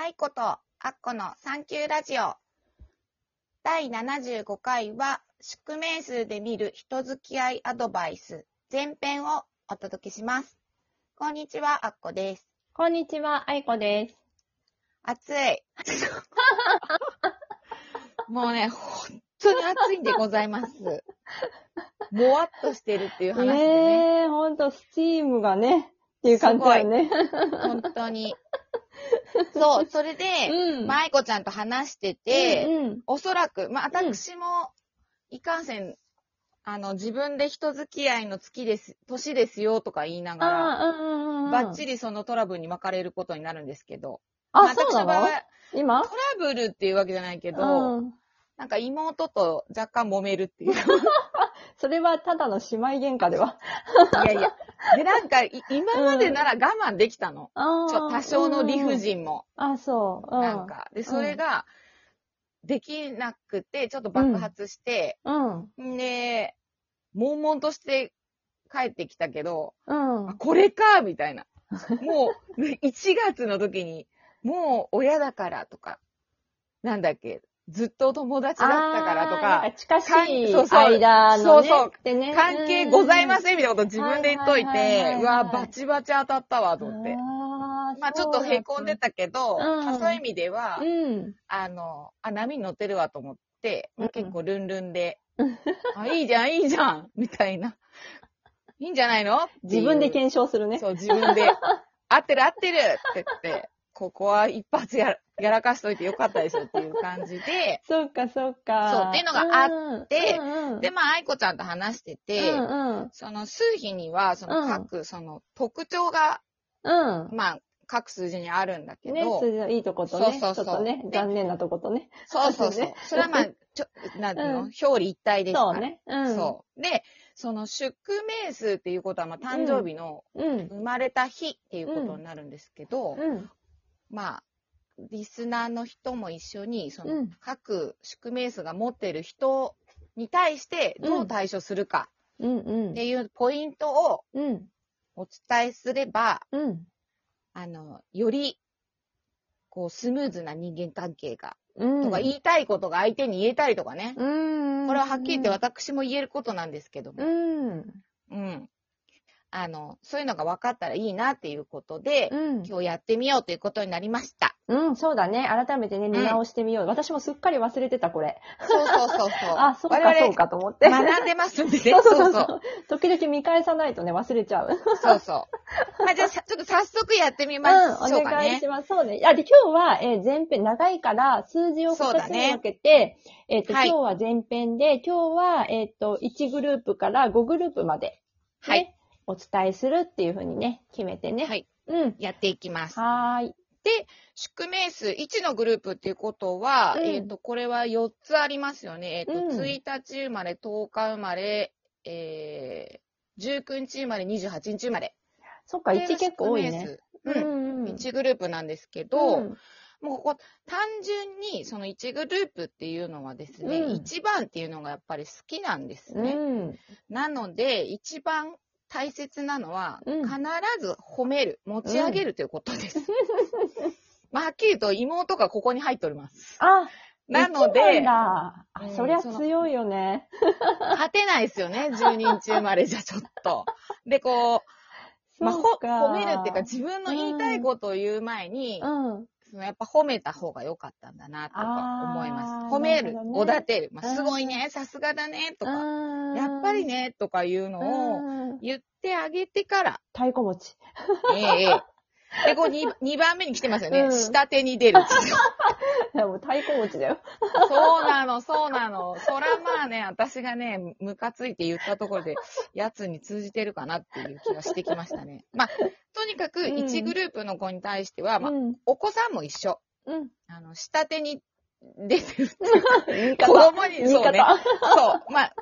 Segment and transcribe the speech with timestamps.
[0.00, 2.36] 愛子とアッコのサンキューラジオ。
[3.64, 10.56] 第75回は、宿命数で見る人付き合いアドバイス前編をお届けします。
[11.16, 12.46] こんにちは、アッコです。
[12.74, 14.16] こんにちは、あいこです。
[15.02, 15.64] 暑い。
[18.30, 21.02] もうね、本当に暑いんでございます。
[22.12, 23.58] もわっとしてるっていう話でね。
[23.58, 27.10] ねえ、ほんと、スチームがね、っていう感じだよね。
[27.50, 28.36] 本当に。
[29.54, 34.44] そう、それで、うんまあ愛子ちゃんと話してて、うんうんおそらく、まあ、私も、
[35.30, 35.96] いかんせん、
[36.64, 41.50] あの、自分で人付き合いの月です、年ですよとか言いながうんうんうん。
[41.50, 44.20] バッチリそのトラブルに巻かれることになるんですけど、
[44.52, 45.42] あ、まそうなの私の場合は、
[45.74, 46.02] 今？
[46.02, 46.08] ト
[46.40, 48.14] ラブルっていうわけじゃないけど、うん。
[48.56, 50.72] なんか妹と若干揉めるっていう。
[50.72, 50.74] い
[51.78, 53.58] それはただの姉妹喧嘩では。
[54.26, 54.54] やいや。
[54.96, 57.50] で、なんか、い今までなら我慢できたの。
[57.54, 58.96] あちょ多少の理不。
[58.96, 59.46] 尽も。
[59.56, 60.34] うんあ、そう。
[60.34, 60.40] うん。
[60.40, 60.88] なんか。
[60.92, 61.66] で、それが、
[62.64, 65.94] できなくて、ちょっと爆発して、うん。
[65.94, 66.54] んで、
[67.14, 68.12] 悶々として
[68.70, 70.34] 帰ってきたけど、うんあ。
[70.34, 71.46] これかみたいな。
[72.02, 74.06] もう、 1月の時に、
[74.42, 75.98] もう親だからとか、
[76.82, 80.08] なんだっけ、ずっと友達だったからとか、近し
[80.44, 81.42] いそうそう間のね。
[81.44, 87.14] そうそうね関係ございませんみたいなこと自分で言っといて、うわ、バチバチ当たったわ、と思って。
[88.00, 91.34] まあちょっと凹んでたけど、うんそういう意味では、うん。
[91.46, 95.58] あの、あ、波に乗ってるわと思って、うん結構ルンルンでうん、
[95.94, 97.76] あ、いいじゃん、いいじゃん、みたいな。
[98.78, 99.48] いいんじゃないの？
[99.62, 100.78] 自分で検証するね。
[100.78, 101.50] そう、自分で、
[102.08, 108.92] 合ってる合ってるって言って、ここは一発やらやらかしといてよかったでしょっていう感じで、 そうか、そうか。
[108.92, 113.10] そうっていうのがあってうんうん、で、まあ、愛子ちゃんと話してて、うんうん。
[113.12, 116.40] その数比には、そのうん各、その特徴が、
[116.84, 117.28] うん。
[117.32, 122.08] まあ、各数字にあるんだけね、ど、数字のいいとことね、そうそうそうちょっとね、で残念なとことね。
[122.26, 122.94] そうそうそうね。
[123.02, 123.86] それはまあ、ちょ、
[124.20, 125.60] なんていうの、うん表裏一体ですか？
[125.60, 125.72] ら。
[125.72, 126.00] そうね。
[126.06, 126.36] うん。
[126.36, 126.80] そう。
[126.80, 127.02] で、
[127.34, 127.96] その宿
[128.44, 130.22] 命数っていうことは、まあ、誕生日の。
[130.34, 133.50] 生まれた日っていうことになるんですけど、うん。
[134.10, 134.42] まあ、
[135.10, 139.76] リスナーの人も一緒に、その、うん各宿命数が持ってる人
[140.16, 144.68] に対してどう対処するかっていうポイントをうん。
[145.16, 146.86] お伝えすれば、うん。
[147.52, 148.56] あの、より、
[149.68, 152.04] こう、スムーズな人間関係が、うん。
[152.04, 154.14] とか、言いたいことが相手に言えたりとかね。
[154.16, 154.86] うん。
[154.86, 157.24] これははっきり言って私も言えることなんですけども。
[158.30, 158.68] うん。
[159.52, 159.58] うん。
[159.60, 162.66] あの、そういうのが分かったらいいなっていうことで、うん。
[162.66, 164.56] 今日やってみようということになりました。
[164.68, 165.48] うん、そうだね。
[165.48, 166.86] 改めてね、見直してみよう。
[166.86, 168.38] 私もすっかり忘れてた、これ。
[168.68, 169.30] そうそうそうそう。
[169.56, 170.90] あ、そうか、そうかと思って。
[170.90, 171.82] 学んでますんでね。
[171.90, 172.60] そうそうそう。
[172.88, 174.68] 時々見返さないとね、忘れちゃう。
[175.00, 175.48] そうそ
[176.00, 176.04] う。
[176.04, 178.66] まあ、じゃあ、さちょっと早速やってみうん、ましょうかねお願いし。
[178.66, 178.88] ます。
[178.88, 179.22] そうね。
[179.24, 183.16] あ、で、今日は、えー前編、長いから、数字を2つに分けて、
[183.48, 188.20] えっ、と、はい今日は前編で、今日は、えっ、と、1グループから5グループまで、ね、
[188.60, 188.97] はい。
[189.28, 191.44] お伝えするっていうふうにね、決めてね。
[191.44, 191.66] はい。
[191.86, 192.16] うん。
[192.18, 192.98] やっていきます。
[192.98, 193.54] はーい。
[194.34, 199.20] 宿命数1のグループっていうことは、うんえっ、と、これは4つありますよね。
[199.20, 201.72] えっ、と、うん1日生まれ、10日生まれ、
[202.04, 205.14] えー、19日生まれ、28日生まれ。
[205.66, 206.98] そっか、1これが結構多いね。
[207.24, 207.40] 宿命数。
[207.40, 207.82] うん。
[207.82, 207.84] うん。
[207.84, 209.58] 1グループなんですけど、うん
[210.00, 216.34] もうここ、単純にその1グループっていうのはですね、うん1番っていうのがやっぱり好きなんですうね。
[216.34, 216.78] ん。
[217.10, 218.54] なので、一番
[218.88, 220.36] 大切なのは、うん必
[220.80, 222.98] ず褒める、持ち上げるということです。
[224.30, 226.56] まあ、はっきりと妹がここに入っております。
[226.60, 226.88] あ、
[227.28, 228.66] なのそうで、なんだ。
[228.74, 230.28] あ、うんそりゃ強いよね。
[230.80, 233.66] 勝てないですよね、10人中生まれじゃちょっと。
[234.06, 239.26] で、こう、まあ、ほそうか褒めるっていうか、自分の言いたいことを言う前に、うん。
[239.50, 242.74] そのやっぱ褒めた方が良かったんだな、とか思います。
[242.74, 250.76] 褒めるなるほど、ねおだてる、まあ、うんすごいね、さすがだね、とか、うんやっぱり、ね、とかいうのをうん言ってあげてから、太鼓持ち。
[251.34, 251.98] ええええ
[252.46, 254.00] で、こう 2, 二番目に来てますよね。
[254.00, 255.00] うん下手に出る。
[256.14, 257.18] もう太鼓持ちだよ。
[257.68, 259.16] そうなの、そうなの。
[259.18, 262.34] そらまあね、私がね、ムカついて言ったところで、
[262.74, 265.44] やつに通じてるかなっていう気がしてきましたね。
[265.52, 265.68] まあ、
[266.12, 268.76] とにかくうん1グループの子に対しては、まあ、うん。
[268.84, 269.80] お子さんも一緒。
[270.06, 270.28] うん。
[270.48, 271.40] あの、下手に
[271.96, 272.48] 出てる。
[273.38, 273.70] 子方。
[273.70, 274.40] 供に、そうね。
[274.40, 274.56] 方。
[274.58, 275.32] そう。
[275.32, 275.54] まあ、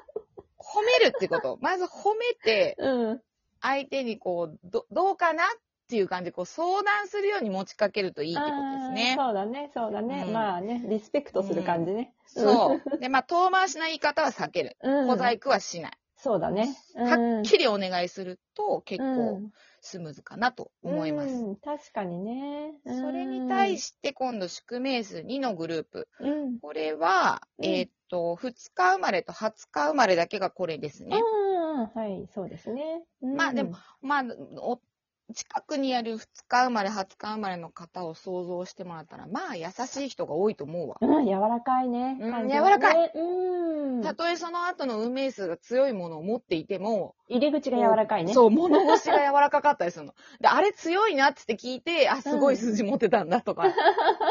[0.77, 1.59] 褒めるってこと。
[1.61, 3.21] まず褒めて、うん。
[3.61, 5.47] 相手にこう、ど、どうかなっ
[5.89, 9.27] ていう感じで、こう、相談するように持ちかけるといいってことですねあー。
[9.27, 10.25] そうだね、そうだね。
[10.27, 12.13] うんまあね、リスペクトする感じね。
[12.27, 12.99] そう。
[12.99, 14.77] で、まあ、遠回しな言い方は避ける。
[14.83, 15.07] うん。
[15.09, 15.93] 小細工はしない。
[16.17, 16.75] そうだね。
[16.97, 19.43] はっきりお願いすると、結構、
[19.87, 21.35] スムーズかなと思います。
[21.35, 22.75] うん、確かにね。
[22.85, 26.09] それに対しして今度宿命数2のグループ。
[26.19, 26.59] て、うん。
[26.59, 31.17] これは、うんえーっと、2日生まれと20日生まれだけがこれですね。
[31.17, 33.05] うん、はい、そうですね。
[33.23, 34.25] うんまあでも、まあ、
[34.61, 34.81] お
[35.35, 40.97] 近くにある2日生まれ、20日生まれの方を想像してもらったら、まあ優しい人が多いと思うわ。
[41.01, 42.19] うん、柔らかいね。
[42.21, 43.13] うん柔らかね。
[43.15, 44.03] うん。
[44.03, 48.33] たとえその後の運命数が強いものを持っていても、入り口が柔らかいね。
[48.33, 50.15] そう、物腰が柔らかかったりするの。
[50.41, 53.75] で、 あれ強いなって聞いて、あ、すごい数字持ってたんだとか、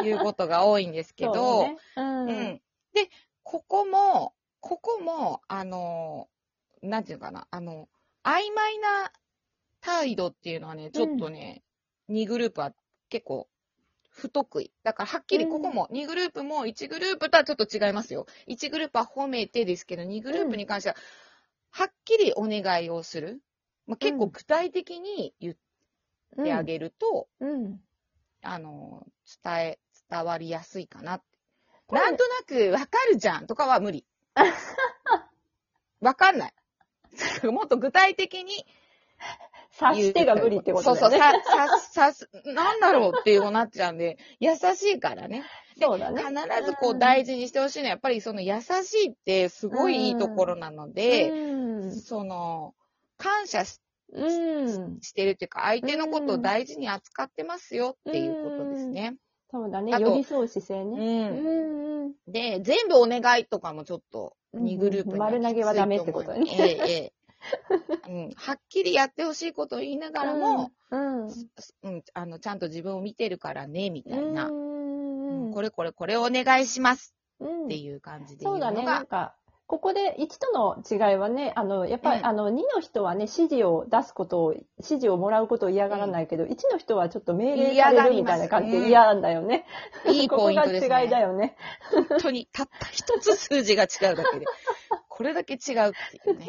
[0.03, 2.27] いうことが多いんですけど、だねうん。
[2.27, 2.61] うん。
[2.93, 3.09] で、
[3.43, 6.29] ここも、ここも、あの、
[6.81, 7.89] なんていうのかな、あの、
[8.23, 9.11] 曖昧な
[9.85, 11.61] 態度っていうのはね、ちょっとね、
[12.09, 12.73] 2グループは
[13.09, 13.47] 結構
[14.09, 14.71] 不得意。
[14.83, 18.25] だからはっきりここも、2グループも1グループとはちょっと違いますよ。
[18.47, 20.95] 1グループは褒めてですけど、2グループに関しては、
[21.69, 23.41] はっきりお願いをする。
[23.85, 25.55] まあ、結構具体的に言っ
[26.43, 27.79] てあげると、うん。
[28.41, 29.05] あの、
[29.43, 29.79] 伝え、
[30.09, 31.21] 伝わりやすいかな。
[31.91, 34.03] なんとなくわかるじゃんとかは無理。
[36.01, 36.53] わかんない。
[37.51, 38.65] もっと具体的に
[39.77, 40.99] 察してが無理ってことね。
[40.99, 45.43] そうそう、さ、さ、さす、なんだろうっていうなっちゃうんで、優しいからね。
[45.79, 46.21] そうだね。
[46.21, 46.33] 必
[46.65, 51.91] ずこう大事にしてほしいのは、やっぱりその優しいってすごいいいところなので、うん。
[51.91, 52.73] その、
[53.17, 53.79] 感謝し
[54.13, 55.01] うん。
[55.01, 59.15] してるっていうか、相手のことを大事に扱ってますよっていうことですね。
[59.51, 59.93] そうだね。
[59.93, 60.85] あと寄り添う姿勢う。
[60.85, 61.29] ね。
[61.29, 62.13] うんん。
[62.27, 67.13] で、全部お願いとかもちょっと、2グループに丸投げはダメってことねええ、ええ。
[68.07, 71.27] うん、はっきりやってほしいことを言いながらも、うん。
[71.27, 74.47] うん、あの、ちゃんと自分を見てるからね、みたいな。
[74.47, 75.53] うん。
[75.53, 78.77] これこれこれお願いしますうんっていう感じで言そううだね。
[78.77, 79.35] なのがん、か、
[79.67, 89.65] ここで1との違いはね、あの、やっぱり、うんあの、2の人はね、指示を出すことを、指示をもらうことを嫌がらないけど、1の人はちょっと命令されるみたいな感じで嫌なんだよね。
[90.07, 91.23] いいポイントですここが違いだね。
[91.23, 91.57] よね。
[91.91, 94.45] 本当に、たった一つ数字が違うだけで、
[95.09, 96.45] これだけ違うっていうね、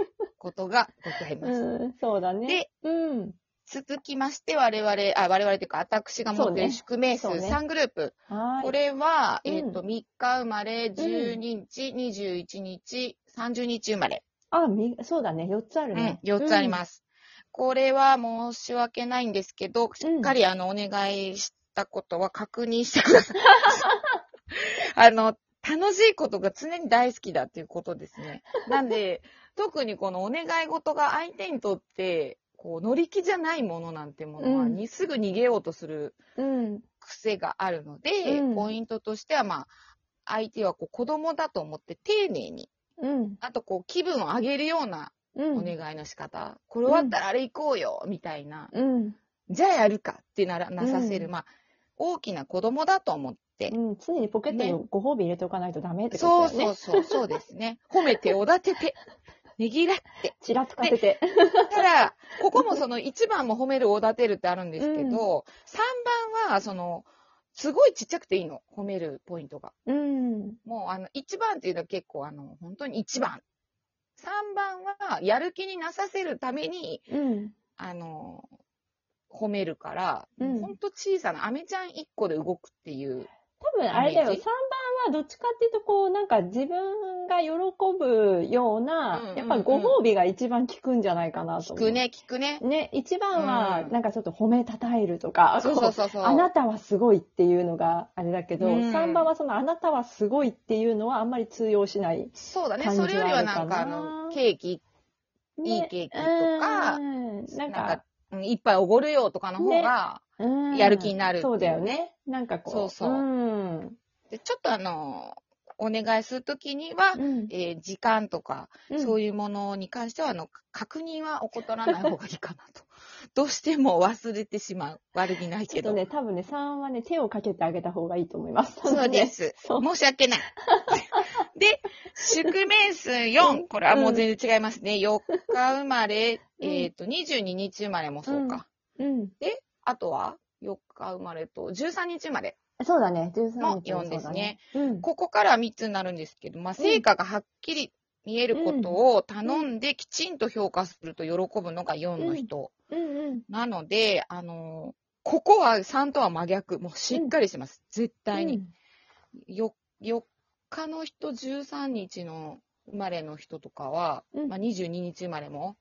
[0.46, 1.52] ことがございます。
[1.52, 2.46] うん、そうだね。
[2.46, 3.32] で、うん。
[3.69, 8.14] 続きまして、我々、あ、我々というか、私が持っている宿命数そうね3グループ。
[8.28, 8.64] はい。
[8.64, 14.22] これは、うんえっ、と、3日生まれ、12日、21日、30日生まれ。
[14.50, 15.48] あ、み、そうだね。
[15.50, 17.02] 4つあるうんね。、4つあります。
[17.50, 23.37] これは申し訳ないんですけど、しっかりあの、お願いしたことは確認してください。
[24.94, 25.37] あの、
[25.68, 28.42] 楽しいことが常に大好きだっていうことですね。
[28.68, 29.22] なんで、
[29.56, 36.14] 特にこのお願い事が相手にとって、こう、乗り気じゃないものなんてものは、うんにすぐ逃げようとする。
[37.00, 39.68] 癖があるので、うんポイントとしては、まあ、
[40.24, 42.68] 相手はこう子供だと思って丁寧に、
[42.98, 43.36] うん。
[43.40, 45.58] あとこう気分を上げるようなうん。
[45.58, 49.14] お願いの仕方、これ終わったらあれ行こうよ、みたいな、うん。
[49.50, 51.46] じゃあやるかってならなさせる、うんまあ、
[51.96, 53.97] 大きな子供だと思って、うん。
[53.97, 56.75] 常にポケットにご褒美入れておかないとダメってことそうだよね。
[56.76, 57.79] そうそう、そうですね。
[57.91, 58.94] 褒めて、おだてて、
[59.58, 60.35] ねぎらって。
[60.43, 61.19] ちらつかせて。
[61.70, 65.14] ただ、ここもその1番も褒める、おだてるってあるんですけど、うん3
[66.44, 67.05] 番は、その、
[67.53, 69.73] すごいちっちゃくていいの、褒めるポイントが。
[69.87, 70.59] うん。
[70.67, 73.43] もう、あの、1番っていうのは結構、あの、本当に1番。
[74.19, 77.55] 3番は、やる気になさせるために、うん。
[77.76, 78.49] あの、
[79.31, 83.28] 褒めるから、うんほんと小さな、アメちゃん1個で動くっていう。
[83.75, 84.54] 多分あれだよ、3イメージ番
[85.06, 87.50] はどっちかっていうと、こう、なんか自分が喜
[87.99, 91.88] ぶような、うんうんうんやっぱご褒美が一番効くんじゃないかなと思う。
[91.88, 91.92] 聞く。
[91.92, 92.58] ね、聞くね。
[92.61, 96.23] ね、一番はう、んなんかちょっと褒めたたえるとか、そうそうそうそう。
[96.25, 102.30] あなたはすごいっていうのがあれだけど、うん3番はそのあなたはすごいっていうのはあんまり通用しない。
[102.32, 102.85] そうだね。
[102.85, 104.80] 感じはそれよりはなんか、あの、ケーキ、
[105.58, 108.04] ねいいケーキとかうんなんか
[108.45, 112.12] 一杯おごるよとかの方が、うんやる気になるっていうそうだよね。
[112.26, 112.75] なんかこう。
[112.75, 113.97] そうそううん。
[114.31, 115.35] でちょっとあの、
[115.78, 122.83] お願いするときには、うんえー時間とか、うんそういうものに関しては、あの、確認は怠らない方がいいかなと。
[123.35, 125.00] どうしても忘れてしまう。
[125.14, 125.90] 悪気ないけど。
[125.90, 128.81] ちょっとね、多分ね、3はね、手をかけてあげた方がいいと思います。
[128.83, 129.55] そうです。
[129.59, 130.40] 申し訳ない。
[131.56, 131.80] で、
[132.14, 133.66] 宿命数4。
[133.68, 134.92] これはもう全然違いますね。
[134.94, 138.66] 4日生まれ、うんえっ、と、22日生まれもそうか。
[138.98, 139.28] うん。
[139.84, 144.58] あとは、4日生まれと、13日生まれそうだね、13の日も4ですね。
[144.72, 145.00] そうだね。
[145.00, 147.92] ここから3つになるんですけど、まあ、成果がはっきり
[148.25, 152.70] 見えることを頼んできちんと評価すると喜ぶのが4の人。
[152.90, 152.98] うん。
[152.98, 153.42] うんうん。
[153.48, 156.78] なので、あのーここは3とは真逆。
[156.78, 157.82] もうしっかりします。
[157.90, 158.62] 絶対に。
[159.48, 160.22] よ4
[160.70, 165.76] 日の人、13日の生まれの人とかは、うんまあ、22日生まれも、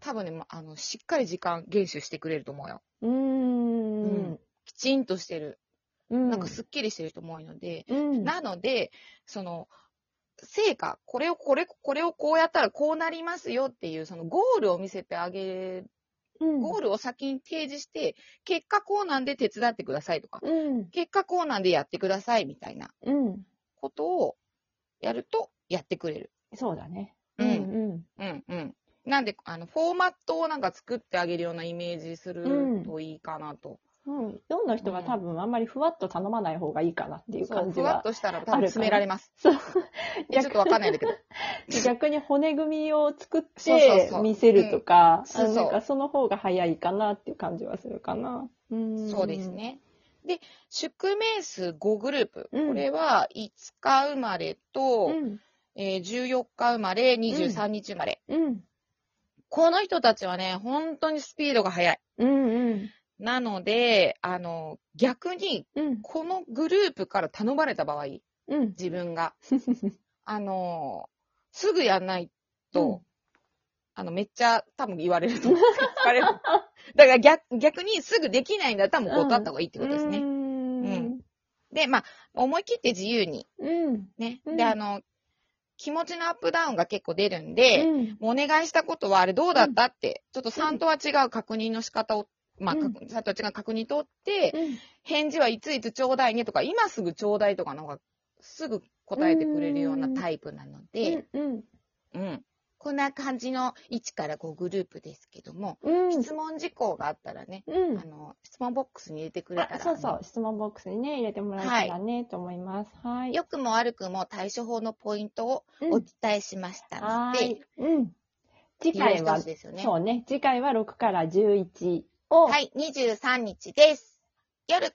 [0.00, 2.82] 多分ね、まあの、しっかり時間厳守してくれると思うよ。
[3.02, 3.10] うー
[4.32, 4.40] ん。
[4.64, 5.58] きちんとしてる。
[6.10, 6.30] うん。
[6.30, 8.24] なんかすっきりしてる人も多いので、うん。
[8.24, 8.90] なので、
[9.26, 9.68] その、
[10.42, 15.90] 成果、これを、これ、これをこうやったらこうなりますよっていう、そのゴールを見せてあげる、
[16.40, 20.86] うん、ゴールを先に提示して、結果こうなんで手伝ってくださいとか、うん。
[20.90, 23.46] 結果こうなんでやってくださいみたいなうん。
[23.82, 24.36] ことを
[25.00, 26.30] やるとやってくれる。
[26.54, 27.14] そうだね。
[27.38, 28.06] うんうん。
[28.18, 28.74] うんうん。
[29.04, 33.80] なんで、あの、フォーマットをなんか作ってあげるようなイメージするといいかなと。
[34.06, 34.26] うん。
[34.26, 34.40] うん。
[34.48, 37.90] 読んだ人が多分あんまりふわっと頼まない方がいいかなっていう感じは。
[37.90, 39.32] ふわっとしたら多分詰められます。
[39.36, 39.54] そう。
[40.30, 41.12] ちょっとわかんないんだけど。
[41.84, 48.48] 逆に骨組みを作ってそう見せるとか、うんそうそうあのなんかその方が早いかなっていう感じはするかな。
[48.70, 49.50] うんそうです。
[49.50, 49.80] ね。
[50.24, 52.48] で、宿命数5グループ。
[52.52, 53.50] うんこれは5
[53.80, 55.38] 日生まれと、うん。
[55.74, 58.20] えー14日生まれ、23日生まれ。
[58.28, 58.60] うん。
[59.48, 62.00] この人たちはね、本当にスピードが速い。
[62.18, 62.90] うんうん。
[63.18, 66.02] なので、あの、逆に、うん。
[66.02, 68.06] このグループから頼まれた場合、
[68.48, 68.68] うん。
[68.68, 69.34] 自分が、
[70.24, 71.08] あの、
[71.52, 72.30] すぐやんない
[72.72, 73.11] と、うん
[73.94, 75.60] あの、めっちゃ多分言われると思う。
[76.12, 76.26] れる。
[76.26, 80.18] だから逆逆にすぐできないんだったらもう断った方がいいってことですね。
[80.18, 81.20] うん。
[81.72, 84.08] で、まあ、思い切って自由にうん。
[84.18, 84.40] ね。
[84.44, 85.00] うんで、あの、
[85.76, 88.16] 気持ちのアップダウンが結構出るんで、うん。
[88.20, 92.26] もうお願いしたことはあれどうだったって、ちょっと3とは違う確認の仕方を、
[92.58, 97.98] まあ、うんか3とは違う確認取って、うん返事はいついつちょうだいねとか、今すぐちょうだいとかの方が
[98.40, 101.64] すぐ答えてくれるようなタイプなので、うん。
[102.14, 102.44] うん。
[102.82, 106.12] こんな感じの1から5グループですけども、うん。
[106.20, 108.04] 質問事項があったらね、うんあ。
[108.04, 112.90] の、質問ボックスに入れてくれたあら、そうそう、質問ボックスにね、入れてもらえたらね、と思います。
[113.04, 113.34] はい。
[113.34, 117.60] 良くも悪くも対処法のポイントをうんお伝えしましたので、はい。
[117.78, 118.12] うん。
[119.00, 119.82] は、しいですよね。
[119.84, 124.20] そうね、次回は6から11を、はい、23日です。
[124.66, 124.90] 夜